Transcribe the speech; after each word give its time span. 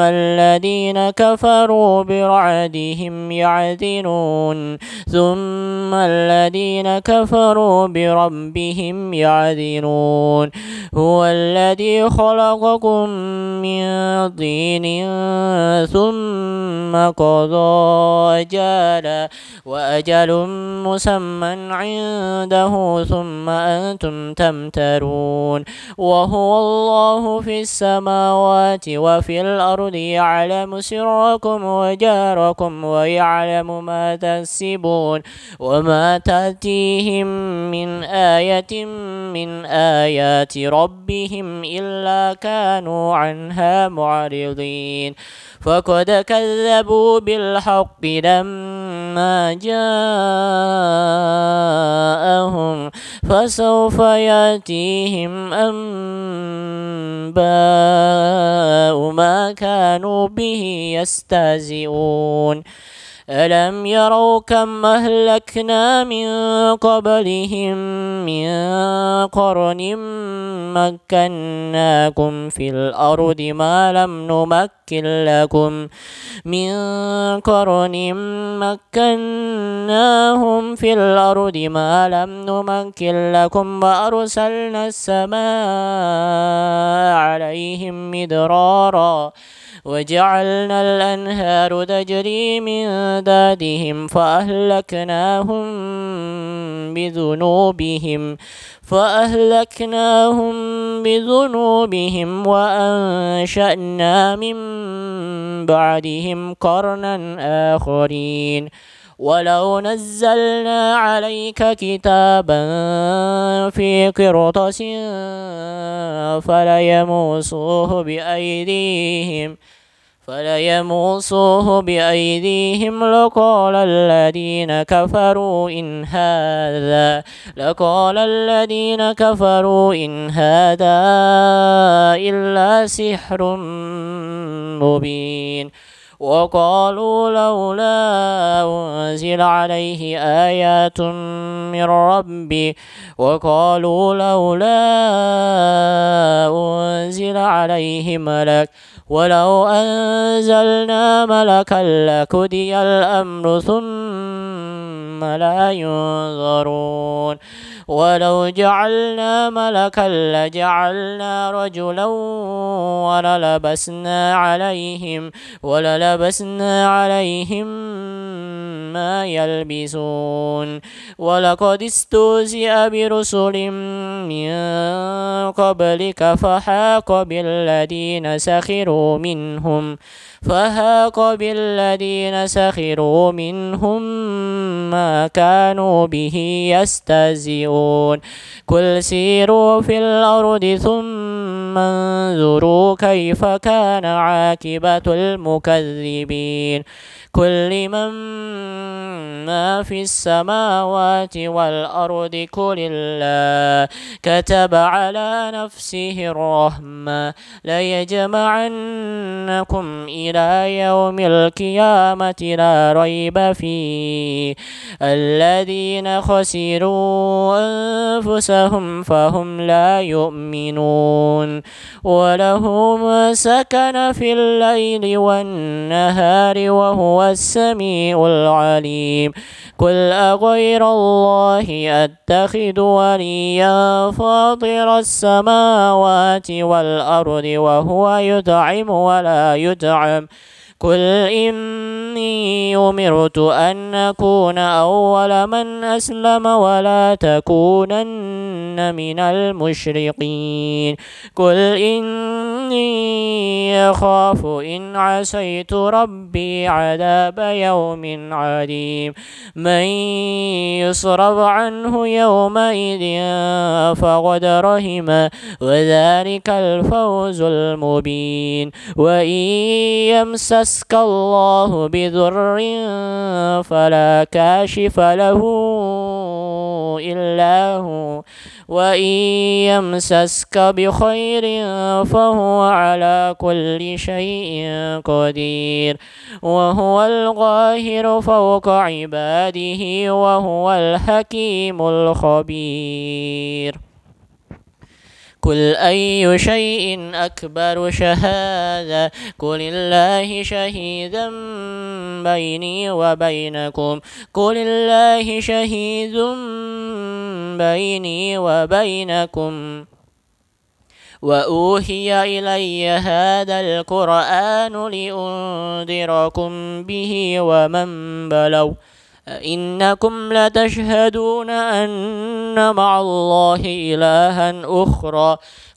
الذين 0.00 1.10
كفروا 1.10 2.02
برعدهم 2.02 3.32
يعدلون 3.32 4.78
ثم 5.08 5.94
الذين 5.94 6.98
كفروا 6.98 7.86
بربهم 7.86 9.14
يعدلون 9.14 10.50
هو 10.94 11.24
الذي 11.24 12.10
خلقكم 12.10 13.08
من 13.62 13.86
طين 14.28 14.86
ثم 15.86 16.96
قضى 16.96 18.40
أجالا 18.40 19.28
وأجل 19.66 20.46
مسمى 20.86 21.56
عنده 21.70 23.04
ثم 23.04 23.48
أنتم 23.48 24.34
تمترون 24.34 25.64
وهو 25.98 26.58
الله 26.58 27.40
في 27.40 27.60
السماوات 27.60 28.84
وفي 28.88 29.40
الأرض 29.40 29.85
يعلم 29.94 30.80
سركم 30.80 31.64
وجاركم 31.64 32.84
ويعلم 32.84 33.84
ما 33.84 34.16
تكسبون 34.16 35.22
وما 35.58 36.18
تأتيهم 36.18 37.26
من 37.70 38.04
آية 38.04 38.84
من 39.32 39.64
آيات 39.66 40.58
ربهم 40.58 41.64
إلا 41.64 42.34
كانوا 42.34 43.16
عنها 43.16 43.88
معرضين 43.88 45.14
فقد 45.60 46.10
كذبوا 46.10 47.20
بالحق 47.20 48.04
لما 48.04 49.58
جاءهم 49.62 49.86
فسوف 53.28 53.98
يأتيهم 53.98 55.52
أنباء 55.52 55.96
ما 59.16 59.52
كانوا 59.52 60.28
به 60.28 60.62
يستهزئون. 61.00 62.62
ألم 63.30 63.86
يروا 63.86 64.40
كم 64.40 64.86
أهلكنا 64.86 66.04
من 66.04 66.26
قبلهم 66.76 67.76
من 68.26 68.46
قرن 69.26 69.96
مكناكم 70.74 72.48
في 72.48 72.70
الأرض 72.70 73.40
ما 73.40 73.92
لم 73.92 74.26
نمكن 74.30 75.24
لكم 75.24 75.88
من 76.44 76.70
قرن 77.40 78.14
مكناهم 78.94 80.74
في 80.74 80.92
الأرض 80.92 81.56
ما 81.56 82.08
لم 82.08 82.30
نمكن 82.30 83.32
لكم 83.32 83.82
وأرسلنا 83.82 84.86
السماء 84.86 85.36
عليهم 87.16 88.10
مدرارا 88.10 89.32
وجعلنا 89.86 90.82
الأنهار 90.82 91.84
تجري 91.84 92.60
من 92.60 92.84
دادهم 93.24 94.06
فأهلكناهم 94.06 95.64
بذنوبهم 96.94 98.36
فأهلكناهم 98.82 100.54
بذنوبهم 101.02 102.46
وأنشأنا 102.46 104.36
من 104.36 104.56
بعدهم 105.66 106.54
قرنا 106.54 107.16
آخرين. 107.76 108.68
ولو 109.18 109.80
نزلنا 109.80 110.96
عليك 110.96 111.72
كتابا 111.72 112.60
في 113.70 114.12
قرطس 114.16 114.82
فليموسوه 116.46 118.02
بأيديهم. 118.02 119.56
فليموصوه 120.26 121.82
بأيديهم 121.82 123.04
لقال 123.04 123.74
الذين 123.74 124.82
كفروا 124.82 125.70
إن 125.70 126.04
هذا 126.04 127.24
لقال 127.56 128.18
الذين 128.18 129.12
كفروا 129.12 129.94
إن 129.94 130.30
هذا 130.30 130.98
إلا 132.18 132.86
سحر 132.86 133.56
مبين. 134.82 135.70
وقالوا 136.20 137.30
لولا 137.30 138.62
أنزل 138.64 139.40
عليه 139.40 140.18
آيات 140.18 141.00
من 141.72 141.84
ربي 141.84 142.76
وقالوا 143.18 144.14
لولا 144.14 144.78
أنزل 146.48 147.36
عليه 147.36 148.18
ملك 148.18 148.70
ولو 149.08 149.66
أنزلنا 149.66 151.26
ملكا 151.26 151.82
لقضي 152.06 152.76
الأمر 152.76 153.60
ثم 153.60 154.25
لا 155.24 155.72
ينظرون. 155.72 157.36
ولو 157.88 158.48
جعلنا 158.48 159.50
ملكا 159.50 160.08
لجعلنا 160.08 161.50
رجلا 161.50 162.04
وللبسنا 163.06 164.34
عليهم 164.34 165.30
وللبسنا 165.62 166.88
عليهم 166.88 167.66
ما 168.92 169.26
يلبسون. 169.26 170.80
ولقد 171.18 171.82
استهزئ 171.82 172.88
برسل 172.90 173.70
من 174.30 174.50
قبلك 175.52 176.34
فحاق 176.34 177.22
بالذين 177.22 178.38
سخروا 178.38 179.18
منهم 179.18 179.98
فهاق 180.42 181.34
بالذين 181.34 182.46
سخروا 182.46 183.32
منهم 183.32 184.02
ما 184.90 185.26
كانوا 185.26 186.06
به 186.06 186.36
يستهزئون. 186.72 188.20
قل 188.68 189.02
سيروا 189.02 189.80
في 189.80 189.98
الأرض 189.98 190.64
ثم 190.82 191.55
انظروا 191.76 192.96
كيف 192.96 193.44
كان 193.44 194.04
عاقبة 194.04 195.02
المكذبين 195.06 196.82
كل 197.32 197.88
من 197.88 198.10
ما 199.44 199.82
في 199.82 200.02
السماوات 200.02 201.36
والأرض 201.36 202.46
كل 202.50 202.76
الله 202.78 203.88
كتب 204.22 204.74
على 204.74 205.50
نفسه 205.54 206.30
الرحمة 206.30 207.34
ليجمعنكم 207.64 209.06
إلى 210.08 210.78
يوم 210.78 211.18
القيامة 211.18 212.54
لا 212.58 212.92
ريب 212.96 213.52
فيه 213.52 214.54
الذين 215.02 216.20
خسروا 216.20 217.58
أنفسهم 217.58 219.02
فهم 219.02 219.60
لا 219.60 220.00
يؤمنون 220.00 221.62
وله 222.04 222.96
ما 222.96 223.34
سكن 223.34 224.12
في 224.12 224.32
الليل 224.32 225.18
والنهار 225.18 226.70
وهو 226.70 227.22
السميع 227.22 228.26
العليم. 228.26 229.32
قل 229.78 230.12
أغير 230.12 230.82
الله 230.90 231.66
أتخذ 232.04 232.80
وليا 232.80 234.10
فاطر 234.10 234.98
السماوات 234.98 236.50
والأرض 236.50 237.44
وهو 237.44 238.16
يطعم 238.16 238.90
ولا 238.90 239.56
يطعم. 239.56 240.28
قل 240.80 240.98
إني 241.32 242.76
أمرت 242.76 243.38
أن 243.38 243.94
أكون 243.94 244.58
أول 244.58 245.46
من 245.46 245.84
أسلم 245.84 246.46
ولا 246.46 247.14
تكونن 247.14 248.94
من 248.94 249.20
المشرقين 249.20 250.96
قل 251.36 251.56
إني 251.56 252.86
أخاف 253.90 254.46
إن 254.46 254.96
عسيت 254.96 255.72
ربي 255.72 256.68
عذاب 256.68 257.38
يوم 257.38 258.32
عظيم 258.32 259.12
من 259.56 259.84
يصرف 260.84 261.38
عنه 261.38 262.08
يومئذ 262.08 263.04
فقد 263.96 264.44
رحم 264.44 265.28
وذلك 265.60 266.48
الفوز 266.48 267.42
المبين 267.42 268.70
وإن 268.96 270.32
يمسسك 270.66 270.94
الله 270.94 271.86
بذر 271.86 272.58
فلا 273.62 274.26
كاشف 274.32 275.00
له 275.00 275.40
إلا 276.98 277.76
هو. 277.76 278.22
وإن 278.68 279.02
يمسسك 279.70 280.58
بخير 280.58 281.42
فهو 282.04 282.62
على 282.62 283.34
كل 283.38 283.94
شيء 283.98 284.66
قدير. 285.04 285.96
وهو 286.42 287.02
القاهر 287.06 288.20
فوق 288.20 288.68
عباده 288.68 290.14
وهو 290.14 290.72
الحكيم 290.72 291.82
الخبير. 291.82 293.55
قل 295.46 295.76
أي 295.76 296.38
شيء 296.38 297.10
أكبر 297.14 297.90
شهادة 297.90 299.12
قل 299.38 299.58
الله 299.60 300.42
شهيدا 300.42 301.30
بيني 302.22 302.90
وبينكم 302.90 304.00
قل 304.34 304.56
الله 304.56 305.40
شهيد 305.40 306.16
بيني 307.58 308.38
وبينكم 308.38 309.84
وأوحي 311.22 312.38
إلي 312.38 312.88
هذا 312.88 313.60
القرآن 313.60 314.72
لأنذركم 314.90 316.50
به 316.82 317.36
ومن 317.40 317.88
بلغ 318.28 318.72
إنكم 319.28 320.32
لتشهدون 320.32 321.50
أن 321.50 322.74
مع 322.74 323.00
الله 323.00 323.60
إلها 323.64 324.62
أخرى. 324.64 325.36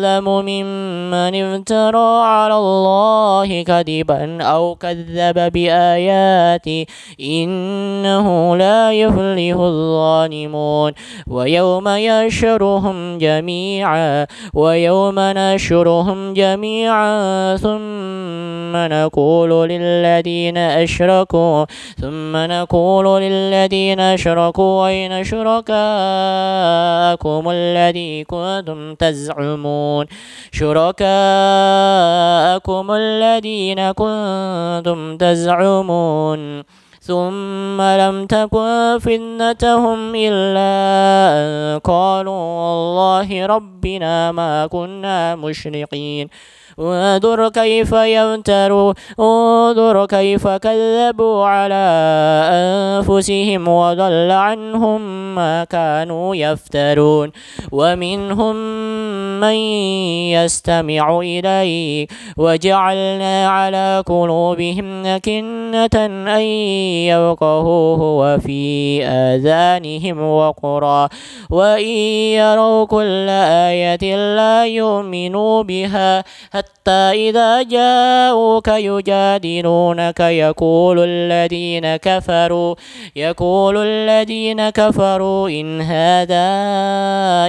أظلم 0.00 0.24
ممن 0.24 1.34
افترى 1.34 2.22
على 2.24 2.56
الله 2.56 3.62
كذبا 3.62 4.42
أو 4.42 4.74
كذب 4.74 5.52
بآياته 5.52 6.86
إنه 7.20 8.56
لا 8.56 8.92
يفلح 8.92 9.56
الظالمون. 9.56 10.92
ويوم 11.28 11.88
يشرهم 11.88 13.18
جميعا 13.18 14.26
ويوم 14.54 15.18
نشرهم 15.18 16.34
جميعا 16.34 17.56
ثم 17.56 18.19
نقول 18.76 19.68
للذين 19.68 20.56
أشركوا 20.56 21.64
ثم 22.00 22.36
نقول 22.36 23.22
للذين 23.22 24.00
أشركوا 24.00 24.86
أين 24.86 25.24
شركاءكم 25.24 25.70
الذي 27.50 28.24
كنتم 28.24 28.94
تزعمون؟ 28.94 30.06
شركاءكم 30.52 31.10
الذين 32.90 33.92
كنتم 33.92 35.16
تزعمون. 35.16 36.62
ثم 37.00 37.80
لم 37.82 38.26
تكن 38.26 38.98
فتنتهم 39.00 40.14
إلا 40.14 40.70
أن 41.40 41.78
قالوا 41.78 42.32
والله 42.32 43.46
ربنا 43.46 44.32
ما 44.32 44.66
كنا 44.66 45.36
مشرقين 45.36 46.28
انظر 46.80 47.48
كيف 47.48 47.92
يمتروا 47.92 48.92
انظر 49.20 50.06
كيف 50.06 50.48
كذبوا 50.48 51.44
على 51.46 51.84
أنفسهم 52.52 53.68
وضل 53.68 54.30
عنهم 54.30 55.00
ما 55.34 55.64
كانوا 55.64 56.36
يفترون. 56.36 57.32
ومنهم 57.72 58.56
من 59.40 59.54
يستمع 60.32 61.20
إليك. 61.20 62.12
وجعلنا 62.36 63.48
على 63.48 64.02
قلوبهم 64.06 65.02
نكنة 65.02 65.96
أن 66.36 66.40
يفقهوه 67.10 68.00
وفي 68.02 69.04
آذانهم 69.04 70.22
وقرا. 70.22 71.08
وإن 71.50 71.88
يروا 72.40 72.84
كل 72.84 73.26
آية 73.28 74.16
لا 74.36 74.66
يؤمنوا 74.66 75.62
بها 75.62 76.24
حتى 76.52 76.69
إذا 76.88 77.62
جاءوك 77.62 78.68
يجادلونك 78.68 80.20
يقول 80.20 80.98
الذين 81.04 81.96
كفروا 81.96 82.74
يقول 83.16 83.76
الذين 83.78 84.70
كفروا 84.70 85.48
إن 85.48 85.80
هذا 85.80 86.46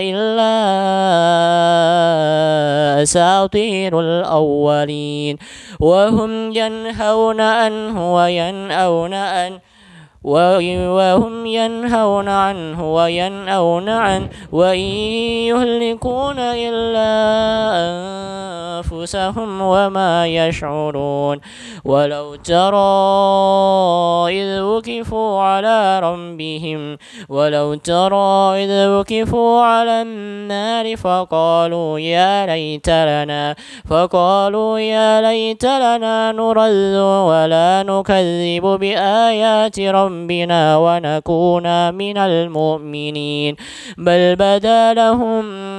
إلا 0.01 0.53
أساطير 3.03 3.99
الأولين. 3.99 5.37
وهم 5.79 6.51
ينهون 6.51 7.41
عنه 7.41 8.15
وينأون 8.15 9.13
عنه. 9.13 9.70
وهم 10.23 11.45
ينهون 11.45 12.29
عنه 12.29 12.93
وينأون 12.93 13.89
عنه 13.89 14.29
وإن 14.51 14.89
يهلكون 15.49 16.39
إلا 16.39 17.11
أنفسهم 18.79 19.61
وما 19.61 20.27
يشعرون. 20.27 21.41
ولو 21.85 22.35
ترى 22.35 22.81
إذ 24.29 24.61
وكفوا 24.61 25.41
على 25.41 25.99
ربهم 25.99 26.97
ولو 27.29 27.73
ترى 27.73 28.63
إذ 28.63 28.87
وكفوا 28.87 29.61
على 29.61 30.01
النار 30.01 30.95
فقالوا 30.97 31.99
يا 31.99 32.45
ليت 32.45 32.89
لنا 32.89 33.55
فقالوا 33.89 34.79
يا 34.79 35.21
ليت 35.21 35.65
لنا 35.65 36.31
نرد 36.31 36.95
ولا 37.29 37.83
نكذب 37.87 38.65
بآيات 38.79 39.79
ربنا. 39.79 40.10
ربنا 40.11 40.77
ونكون 40.77 41.93
من 41.93 42.17
المؤمنين 42.17 43.55
بل 43.97 44.35
بدا 44.35 44.93
لهم 44.93 45.45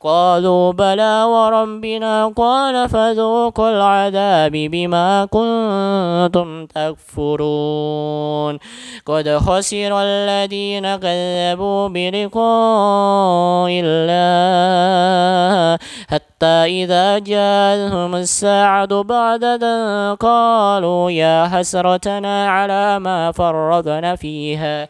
قالوا 0.00 0.72
بلى 0.72 1.24
وربنا. 1.28 2.32
قال 2.36 2.88
فذوقوا 2.88 3.70
العذاب 3.70 4.52
بما 4.52 5.24
كنتم 5.24 6.66
تكفرون. 6.66 8.58
قد 9.06 9.28
خسر 9.28 10.02
الذين 10.02 10.96
كذبوا 10.96 11.88
بلقاء 11.88 13.70
الله 13.84 15.78
حتى 16.08 16.46
إذا 16.46 17.18
جاءتهم 17.18 18.14
الساعة 18.14 19.02
بعددا 19.02 20.14
قالوا 20.14 21.10
يا 21.10 21.48
حسرتنا 21.48 22.48
على 22.50 22.98
ما 22.98 23.32
فرطنا 23.32 24.16
فيها. 24.16 24.88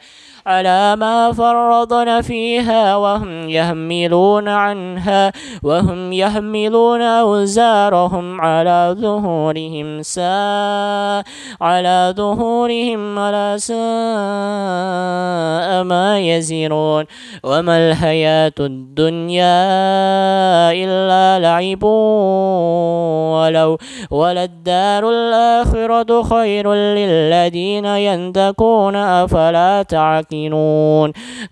على 0.48 0.96
ما 0.96 1.32
فرضن 1.32 2.20
فيها 2.20 2.96
وهم 2.96 3.50
يحملون 3.50 4.48
عنها 4.48 5.32
وهم 5.62 6.12
يحملون 6.12 7.02
أوزارهم 7.02 8.40
على 8.40 8.96
ظهورهم 8.98 10.02
ساء 10.02 11.22
على 11.60 12.14
ظهورهم 12.16 13.18
على 13.18 13.54
ساء 13.58 13.76
ما 15.84 16.18
يزرون 16.18 17.04
وما 17.44 17.78
الحياة 17.90 18.52
الدنيا 18.60 19.58
إلا 20.72 21.38
لعب 21.38 21.84
ولو 23.36 23.78
وللدار 24.10 25.10
الآخرة 25.10 26.22
خير 26.22 26.74
للذين 26.74 27.84
ينتقون 27.84 28.96
أفلا 28.96 29.82
تعقلون 29.82 30.37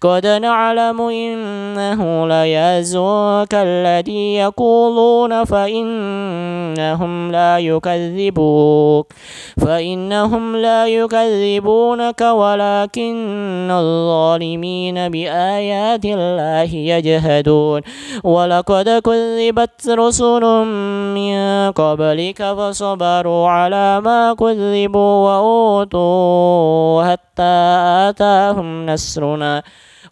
قد 0.00 0.26
نعلم 0.26 1.00
إنه 1.00 2.28
ليزوك 2.28 3.52
الذي 3.54 4.34
يقولون 4.34 5.44
فإنهم 5.44 7.32
لا 7.32 7.58
يكذبوك. 7.58 9.06
فإنهم 9.66 10.56
لا 10.56 10.86
يكذبونك 10.86 12.20
ولكن 12.20 13.70
الظالمين 13.70 15.08
بآيات 15.08 16.04
الله 16.04 16.70
يجهدون. 16.74 17.80
ولقد 18.24 18.88
كذبت 18.88 19.88
رسل 19.88 20.44
من 21.14 21.36
قبلك 21.72 22.42
فصبروا 22.42 23.48
على 23.48 24.00
ما 24.00 24.34
كذبوا 24.34 25.14
وأوتوا 25.26 27.04
حتى 27.04 27.56
آتاهم 28.08 28.75
نصرنا 28.76 29.62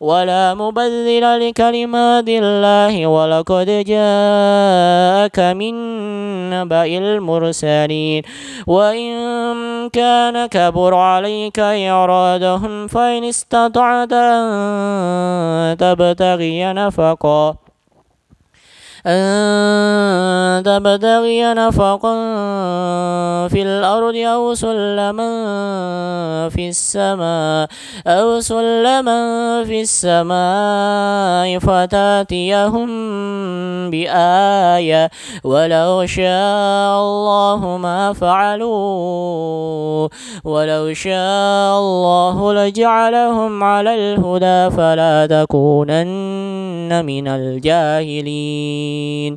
ولا 0.01 0.55
مبذل 0.55 1.49
لكلمات 1.49 2.29
الله 2.29 3.07
ولقد 3.07 3.67
جاءك 3.67 5.39
من 5.39 5.75
نبأ 6.51 6.85
المرسلين 6.85 8.23
وإن 8.67 9.11
كان 9.91 10.47
كبر 10.47 10.95
عليك 10.95 11.59
إعرادهم 11.61 12.87
فإن 12.87 13.25
استطعت 13.25 14.13
أن 14.13 15.77
تبتغي 15.77 16.73
نفقا 16.73 17.64
أن 19.07 20.63
تبتغي 20.65 21.55
نفقا 21.55 22.15
في 23.49 23.63
الأرض 23.63 24.17
أو 24.17 24.55
سلما 24.55 25.29
في 26.49 26.69
السماء 26.69 27.69
أو 28.07 28.41
سلما 28.41 29.65
في 29.65 29.81
السماء 29.81 31.59
فتأتيهم 31.59 32.89
بآية. 33.91 35.11
ولو 35.45 36.07
شاء 36.07 37.01
الله 37.01 37.77
ما 37.77 38.13
فعلوا 38.13 40.09
ولو 40.45 40.95
شاء 40.95 41.79
الله 41.79 42.53
لجعلهم 42.53 43.65
على 43.65 43.95
الهدى 43.95 44.77
فلا 44.77 45.27
تكونن 45.27 46.44
من 46.93 47.29
الجاهلين 47.29 49.37